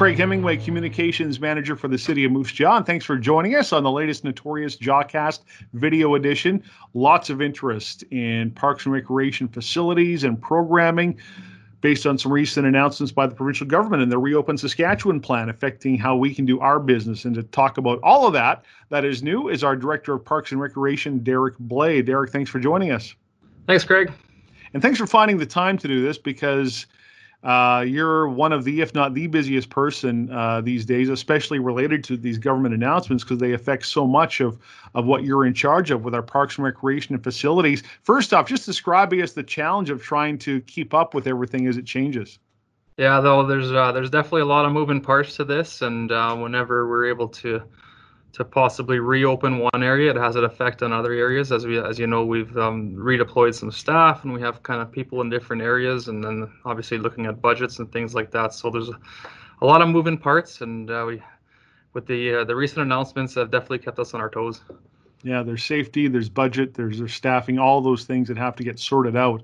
[0.00, 3.70] Craig Hemingway, Communications Manager for the City of Moose Jaw, and thanks for joining us
[3.70, 5.40] on the latest Notorious Jawcast
[5.74, 6.62] video edition.
[6.94, 11.18] Lots of interest in parks and recreation facilities and programming
[11.82, 15.98] based on some recent announcements by the provincial government and the Reopen Saskatchewan plan affecting
[15.98, 17.26] how we can do our business.
[17.26, 20.50] And to talk about all of that that is new is our Director of Parks
[20.50, 22.06] and Recreation, Derek Blais.
[22.06, 23.14] Derek, thanks for joining us.
[23.66, 24.10] Thanks, Craig.
[24.72, 26.86] And thanks for finding the time to do this because
[27.42, 32.04] uh, you're one of the, if not the busiest person uh, these days, especially related
[32.04, 34.58] to these government announcements because they affect so much of,
[34.94, 37.82] of what you're in charge of with our parks and recreation and facilities.
[38.02, 41.78] First off, just describe us the challenge of trying to keep up with everything as
[41.78, 42.38] it changes.
[42.98, 46.36] Yeah, though there's uh, there's definitely a lot of moving parts to this, and uh,
[46.36, 47.62] whenever we're able to
[48.32, 51.50] to possibly reopen one area, it has an effect on other areas.
[51.50, 54.92] As we, as you know, we've um, redeployed some staff, and we have kind of
[54.92, 58.54] people in different areas, and then obviously looking at budgets and things like that.
[58.54, 58.98] So there's a,
[59.62, 61.22] a lot of moving parts, and uh, we,
[61.92, 64.60] with the uh, the recent announcements, have definitely kept us on our toes.
[65.22, 68.78] Yeah, there's safety, there's budget, there's, there's staffing, all those things that have to get
[68.78, 69.42] sorted out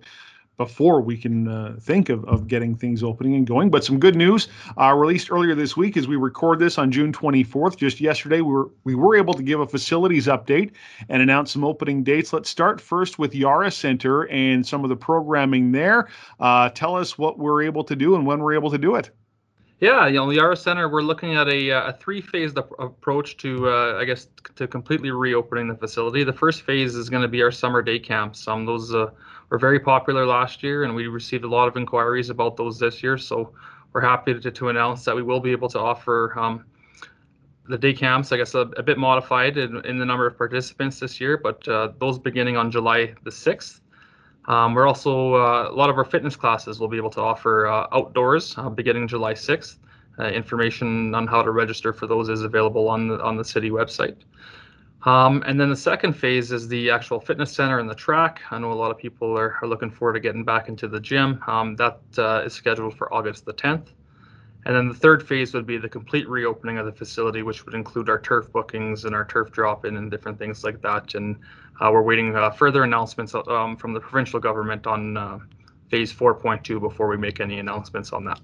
[0.56, 3.70] before we can uh, think of, of getting things opening and going.
[3.70, 4.48] But some good news
[4.80, 7.76] uh, released earlier this week as we record this on June 24th.
[7.76, 10.72] Just yesterday, we were we were able to give a facilities update
[11.08, 12.32] and announce some opening dates.
[12.32, 16.08] Let's start first with Yara Center and some of the programming there.
[16.40, 19.10] Uh, tell us what we're able to do and when we're able to do it.
[19.78, 24.06] Yeah, you know, Yara Center, we're looking at a, a three-phased approach to, uh, I
[24.06, 26.24] guess, to completely reopening the facility.
[26.24, 28.48] The first phase is going to be our summer day camps.
[28.48, 29.10] Um, those uh,
[29.50, 33.02] were very popular last year, and we received a lot of inquiries about those this
[33.02, 33.18] year.
[33.18, 33.52] So
[33.92, 36.64] we're happy to, to announce that we will be able to offer um,
[37.68, 41.00] the day camps, I guess, a, a bit modified in, in, the number of participants
[41.00, 43.80] this year, but uh, those beginning on July the 6th.
[44.46, 47.66] Um, we're also, uh, a lot of our fitness classes will be able to offer
[47.66, 49.76] uh, outdoors uh, beginning July 6th.
[50.18, 53.70] Uh, information on how to register for those is available on the, on the city
[53.70, 54.16] website.
[55.02, 58.40] Um, and then the second phase is the actual fitness center and the track.
[58.50, 60.98] I know a lot of people are, are looking forward to getting back into the
[60.98, 61.42] gym.
[61.46, 63.88] Um, that uh, is scheduled for August the 10th.
[64.64, 67.74] And then the third phase would be the complete reopening of the facility, which would
[67.74, 71.14] include our turf bookings and our turf drop-in and different things like that.
[71.14, 71.36] And
[71.80, 75.38] we're waiting uh, further announcements um, from the provincial government on uh,
[75.90, 78.40] phase 4.2 before we make any announcements on that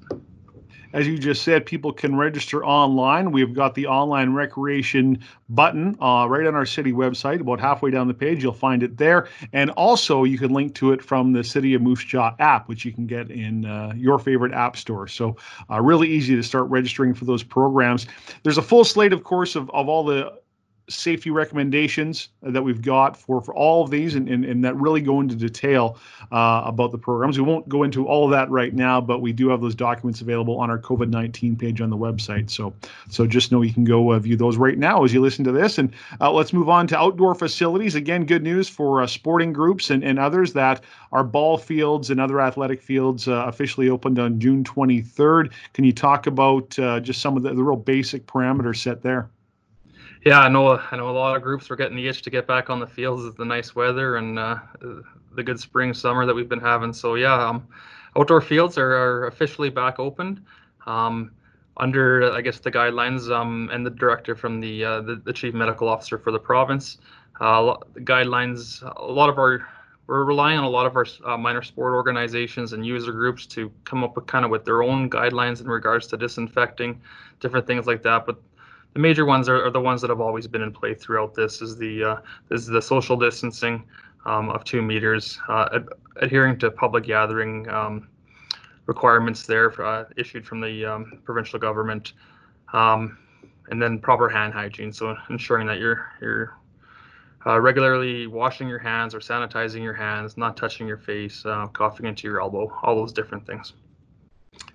[0.93, 3.33] as you just said, people can register online.
[3.33, 7.41] We've got the online recreation button uh, right on our city website.
[7.41, 9.29] About halfway down the page, you'll find it there.
[9.53, 12.85] And also, you can link to it from the City of Moose Jaw app, which
[12.85, 15.09] you can get in uh, your favorite app store.
[15.09, 15.37] So,
[15.71, 18.07] uh, really easy to start registering for those programs.
[18.43, 20.33] There's a full slate, of course, of, of all the
[20.89, 25.01] safety recommendations that we've got for, for all of these and, and, and that really
[25.01, 25.99] go into detail
[26.33, 27.39] uh, about the programs.
[27.39, 30.21] We won't go into all of that right now, but we do have those documents
[30.21, 32.51] available on our COVID-19 page on the website.
[32.51, 32.75] So,
[33.09, 35.53] so just know you can go uh, view those right now as you listen to
[35.53, 35.79] this.
[35.79, 37.95] And uh, let's move on to outdoor facilities.
[37.95, 40.83] Again, good news for uh, sporting groups and, and others that
[41.13, 45.53] our ball fields and other athletic fields uh, officially opened on June 23rd.
[45.75, 49.29] Can you talk about uh, just some of the, the real basic parameters set there?
[50.25, 50.79] Yeah, I know.
[50.79, 52.87] I know a lot of groups were getting the itch to get back on the
[52.87, 54.59] fields with the nice weather and uh,
[55.35, 56.93] the good spring summer that we've been having.
[56.93, 57.67] So yeah, um,
[58.17, 60.45] outdoor fields are, are, officially back open
[60.87, 61.33] um,
[61.77, 65.55] under, I guess, the guidelines um, and the director from the, uh, the, the chief
[65.55, 66.99] medical officer for the province.
[67.41, 68.83] Uh, guidelines.
[68.97, 69.67] A lot of our
[70.07, 73.73] we're relying on a lot of our uh, minor sport organizations and user groups to
[73.85, 77.01] come up with kind of with their own guidelines in regards to disinfecting,
[77.41, 78.27] different things like that.
[78.27, 78.37] But
[78.95, 81.63] the major ones are, are, the ones that have always been in play throughout this
[81.63, 82.17] is the uh,
[82.51, 83.85] is the social distancing
[84.27, 88.09] um, of two meters, uh, ad- adhering to public gathering um,
[88.87, 92.13] requirements there uh, issued from the um, provincial government,
[92.73, 93.19] um,
[93.71, 94.93] and then proper hand hygiene.
[94.93, 96.59] So ensuring that you're you're
[97.47, 102.07] uh, regularly washing your hands or sanitizing your hands, not touching your face, uh, coughing
[102.07, 103.73] into your elbow, all those different things.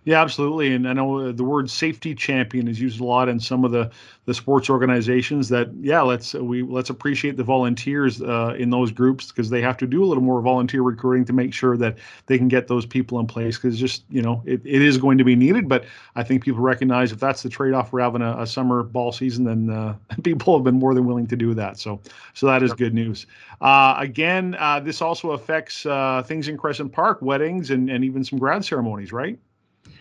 [0.07, 0.73] Yeah, absolutely.
[0.73, 3.91] And I know the word safety champion is used a lot in some of the,
[4.23, 9.27] the sports organizations that, yeah, let's we let's appreciate the volunteers uh, in those groups
[9.27, 11.97] because they have to do a little more volunteer recruiting to make sure that
[12.27, 15.17] they can get those people in place because just, you know, it, it is going
[15.17, 15.67] to be needed.
[15.67, 15.83] But
[16.15, 19.11] I think people recognize if that's the trade off for having a, a, summer ball
[19.11, 19.93] season, then uh,
[20.23, 21.79] people have been more than willing to do that.
[21.79, 21.99] So,
[22.33, 23.27] so that is good news.
[23.59, 28.23] Uh, again, uh, this also affects uh, things in Crescent Park, weddings and, and even
[28.23, 29.37] some grad ceremonies, right?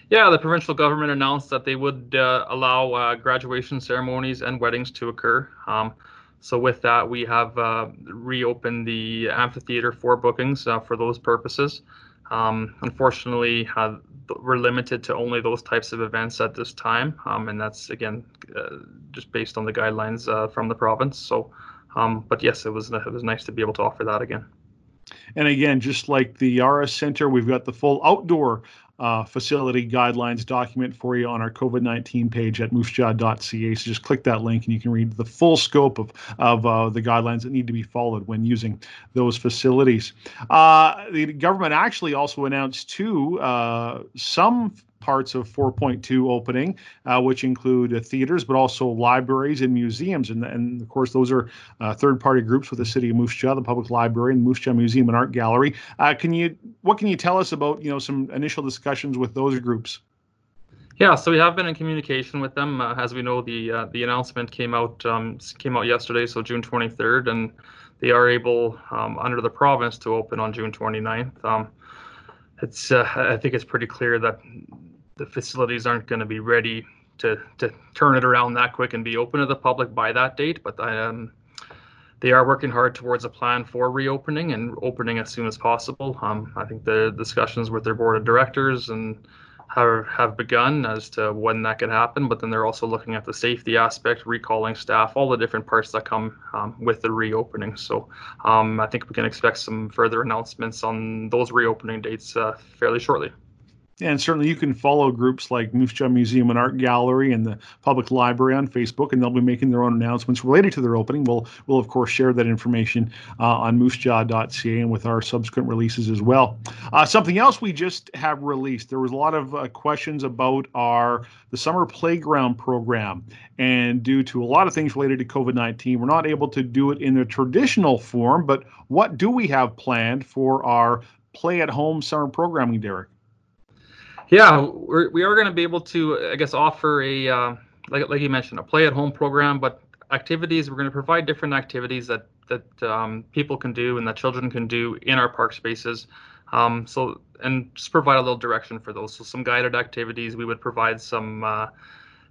[0.08, 4.92] Yeah, the provincial government announced that they would uh, allow uh, graduation ceremonies and weddings
[4.92, 5.48] to occur.
[5.66, 5.94] Um,
[6.38, 11.82] so with that, we have uh, reopened the amphitheater for bookings uh, for those purposes.
[12.30, 13.96] Um, unfortunately, uh,
[14.40, 18.24] we're limited to only those types of events at this time, um, and that's again
[18.56, 18.76] uh,
[19.10, 21.18] just based on the guidelines from the province.
[21.18, 21.50] So,
[21.96, 24.44] um, but yes, it was it was nice to be able to offer that again.
[25.36, 28.62] And again, just like the RS Center, we've got the full outdoor
[28.98, 33.74] uh, facility guidelines document for you on our COVID 19 page at moosejaw.ca.
[33.74, 36.88] So just click that link and you can read the full scope of, of uh,
[36.88, 38.80] the guidelines that need to be followed when using
[39.12, 40.12] those facilities.
[40.50, 44.74] Uh, the government actually also announced, too, uh, some
[45.06, 46.76] parts of 4.2 opening,
[47.06, 50.30] uh, which include uh, theaters, but also libraries and museums.
[50.30, 51.48] And, and of course, those are
[51.80, 54.72] uh, third-party groups with the City of Moose Jaw, the Public Library, and Moose Jaw
[54.72, 55.74] Museum and Art Gallery.
[56.00, 59.32] Uh, can you, what can you tell us about, you know, some initial discussions with
[59.32, 60.00] those groups?
[60.96, 62.80] Yeah, so we have been in communication with them.
[62.80, 66.40] Uh, as we know, the uh, the announcement came out um, came out yesterday, so
[66.40, 67.52] June 23rd, and
[68.00, 71.44] they are able um, under the province to open on June 29th.
[71.44, 71.68] Um,
[72.62, 74.40] it's uh, I think it's pretty clear that
[75.16, 76.84] the facilities aren't going to be ready
[77.18, 80.36] to to turn it around that quick and be open to the public by that
[80.36, 80.62] date.
[80.62, 81.32] But um,
[82.20, 86.18] they are working hard towards a plan for reopening and opening as soon as possible.
[86.20, 89.26] Um, I think the discussions with their board of directors and
[89.68, 92.28] have have begun as to when that could happen.
[92.28, 95.92] But then they're also looking at the safety aspect, recalling staff, all the different parts
[95.92, 97.74] that come um, with the reopening.
[97.76, 98.08] So
[98.44, 102.98] um, I think we can expect some further announcements on those reopening dates uh, fairly
[102.98, 103.32] shortly.
[104.02, 107.58] And certainly you can follow groups like Moose Jaw Museum and Art Gallery and the
[107.80, 111.24] Public Library on Facebook, and they'll be making their own announcements related to their opening.
[111.24, 113.10] We'll, we'll of course, share that information
[113.40, 116.58] uh, on moosejaw.ca and with our subsequent releases as well.
[116.92, 120.66] Uh, something else we just have released, there was a lot of uh, questions about
[120.74, 123.24] our the summer playground program.
[123.58, 126.90] And due to a lot of things related to COVID-19, we're not able to do
[126.90, 131.00] it in the traditional form, but what do we have planned for our
[131.32, 133.08] play at home summer programming, Derek?
[134.30, 137.56] Yeah, we're, we are going to be able to, I guess, offer a uh,
[137.90, 140.70] like like you mentioned, a play at home program, but activities.
[140.70, 144.50] We're going to provide different activities that that um, people can do and that children
[144.50, 146.06] can do in our park spaces.
[146.52, 149.14] Um, so and just provide a little direction for those.
[149.14, 150.36] So some guided activities.
[150.36, 151.68] We would provide some uh,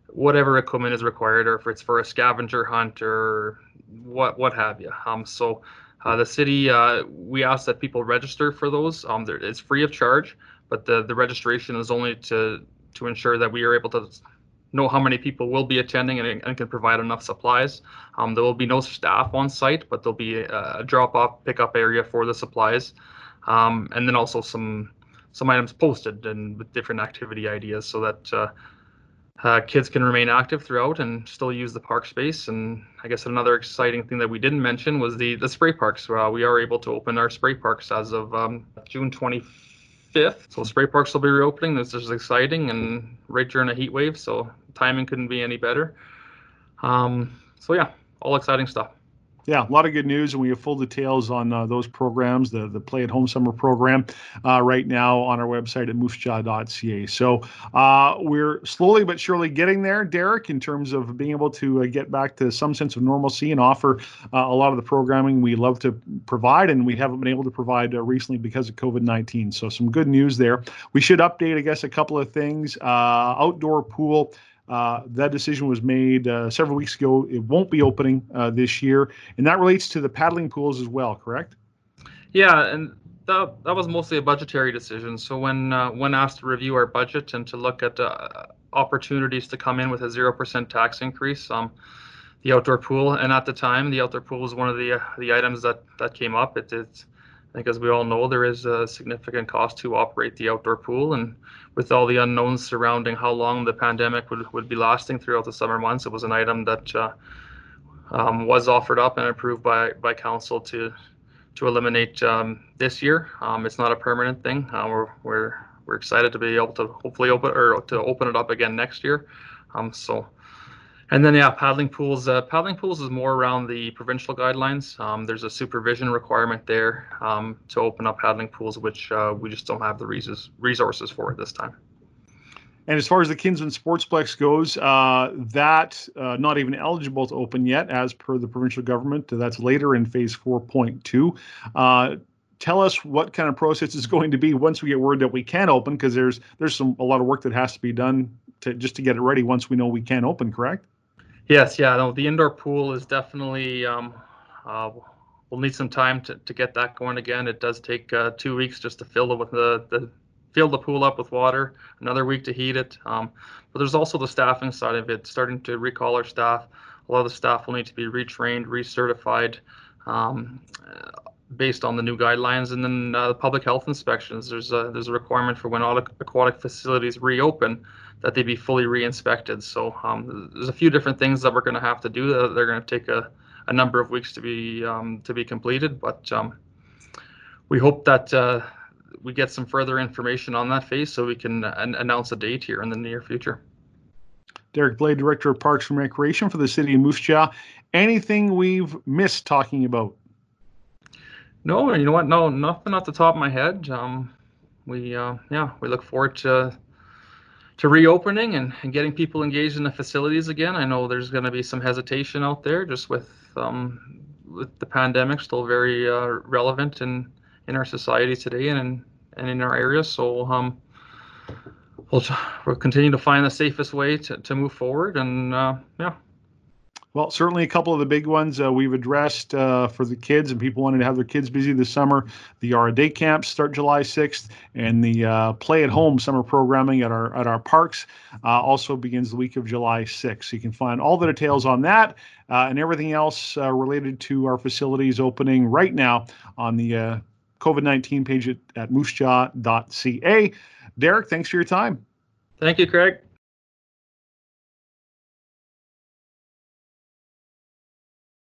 [0.10, 3.60] whatever equipment is required, or if it's for a scavenger hunt or
[4.04, 4.92] what what have you.
[5.06, 5.62] Um, so
[6.04, 9.06] uh, the city, uh, we ask that people register for those.
[9.06, 10.38] Um, it's free of charge
[10.70, 12.66] but the, the registration is only to
[12.96, 14.10] to ensure that we are able to
[14.76, 17.82] know how many people will be attending and, and can provide enough supplies.
[18.18, 21.76] Um, there will be no staff on site, but there'll be a, a drop-off pickup
[21.76, 22.94] area for the supplies,
[23.48, 24.92] um, and then also some
[25.32, 28.48] some items posted and with different activity ideas so that uh,
[29.44, 32.48] uh, kids can remain active throughout and still use the park space.
[32.48, 36.10] And I guess another exciting thing that we didn't mention was the the spray parks.
[36.10, 39.75] Uh, we are able to open our spray parks as of um, June 25th
[40.16, 40.48] 5th.
[40.50, 41.76] So spray parks will be reopening.
[41.76, 45.94] This is exciting and right during a heat wave, so timing couldn't be any better.
[46.82, 47.92] Um, so yeah,
[48.22, 48.95] all exciting stuff
[49.46, 52.50] yeah, a lot of good news, and we have full details on uh, those programs,
[52.50, 54.06] the the Play at Home Summer program,
[54.44, 57.06] uh, right now on our website at moosejaw.ca.
[57.06, 57.42] So
[57.74, 61.86] uh, we're slowly but surely getting there, Derek, in terms of being able to uh,
[61.86, 64.00] get back to some sense of normalcy and offer
[64.34, 65.92] uh, a lot of the programming we love to
[66.26, 69.52] provide, and we haven't been able to provide uh, recently because of COVID 19.
[69.52, 70.64] So some good news there.
[70.94, 72.78] We should update, I guess, a couple of things.
[72.82, 74.34] outdoor pool.
[74.68, 77.28] Uh, that decision was made uh, several weeks ago.
[77.30, 80.88] It won't be opening uh, this year, and that relates to the paddling pools as
[80.88, 81.56] well, correct?
[82.34, 82.96] Yeah, and
[83.28, 85.18] that, that was mostly a budgetary decision.
[85.18, 88.28] So when uh, when asked to review our budget and to look at uh,
[88.74, 91.72] opportunities to come in with a zero percent tax increase, um,
[92.44, 95.32] the outdoor pool, and at the time, the outdoor pool was one of the the
[95.32, 96.58] items that that came up.
[96.58, 97.06] It, it's
[97.56, 101.14] Think, as we all know, there is a significant cost to operate the outdoor pool,
[101.14, 101.34] and
[101.76, 105.54] with all the unknowns surrounding how long the pandemic would, would be lasting throughout the
[105.54, 107.14] summer months, it was an item that uh,
[108.12, 110.94] um, was offered up and approved by by council to
[111.56, 113.30] to eliminate um, this year.
[113.40, 114.70] Um, it's not a permanent thing.
[114.74, 115.54] Uh, we're we're
[115.86, 119.02] we're excited to be able to hopefully open or to open it up again next
[119.02, 119.28] year.
[119.74, 120.28] Um, so
[121.12, 122.28] and then yeah, paddling pools.
[122.28, 125.00] Uh, paddling pools is more around the provincial guidelines.
[125.00, 129.50] Um, there's a supervision requirement there um, to open up paddling pools, which uh, we
[129.50, 131.76] just don't have the resources for at this time.
[132.88, 137.36] And as far as the Kinsmen Sportsplex goes, uh, that uh, not even eligible to
[137.36, 139.28] open yet, as per the provincial government.
[139.28, 141.38] That's later in phase 4.2
[141.76, 142.16] uh,
[142.60, 145.28] tell us what kind of process is going to be once we get word that
[145.28, 147.92] we can open because there's there's some a lot of work that has to be
[147.92, 150.86] done to just to get it ready once we know we can open correct
[151.48, 154.14] Yes, yeah, no, the indoor pool is definitely um,
[154.66, 154.90] uh,
[155.50, 157.48] we'll need some time to, to get that going again.
[157.48, 160.10] It does take uh, two weeks just to fill it with the, the
[160.54, 162.98] fill the pool up with water, another week to heat it.
[163.06, 163.32] Um,
[163.72, 166.66] but there's also the staffing side of it, starting to recall our staff.
[167.08, 169.58] A lot of the staff will need to be retrained, recertified
[170.08, 170.60] um,
[171.56, 172.72] based on the new guidelines.
[172.72, 175.98] And then uh, the public health inspections, there's a, there's a requirement for when all
[175.98, 177.84] aquatic facilities reopen
[178.22, 179.64] that they be fully re-inspected.
[179.64, 182.28] So um, there's a few different things that we're going to have to do.
[182.28, 183.30] That they're going to take a,
[183.68, 186.58] a number of weeks to be um, to be completed, but um,
[187.70, 188.62] we hope that uh,
[189.22, 192.64] we get some further information on that phase so we can an- announce a date
[192.64, 193.62] here in the near future.
[194.74, 197.50] Derek Blais, Director of Parks and Recreation for the City of Moose Jaw.
[197.94, 200.16] Anything we've missed talking about?
[201.66, 202.28] No, you know what?
[202.28, 203.90] No, nothing off the top of my head.
[203.90, 204.32] Um,
[204.86, 206.78] we, uh, yeah, we look forward to
[207.78, 210.76] to reopening and, and getting people engaged in the facilities again.
[210.76, 214.86] I know there's going to be some hesitation out there just with um, with the
[214.86, 217.32] pandemic still very uh, relevant in
[217.68, 219.06] in our society today and in,
[219.38, 220.04] and in our area.
[220.04, 220.80] So um,
[222.12, 222.24] we'll
[222.68, 225.18] we'll continue to find the safest way to, to move forward.
[225.18, 226.14] And uh, yeah.
[227.16, 230.52] Well, certainly a couple of the big ones uh, we've addressed uh, for the kids
[230.52, 232.26] and people wanting to have their kids busy this summer.
[232.60, 237.04] The Yara Day Camps start July 6th, and the uh, Play at Home summer programming
[237.04, 238.06] at our at our parks
[238.44, 240.44] uh, also begins the week of July 6th.
[240.44, 242.16] So you can find all the details on that
[242.50, 246.26] uh, and everything else uh, related to our facilities opening right now
[246.58, 247.22] on the
[247.62, 250.52] COVID 19 page at, at moosejaw.ca.
[251.00, 252.06] Derek, thanks for your time.
[252.60, 253.20] Thank you, Craig.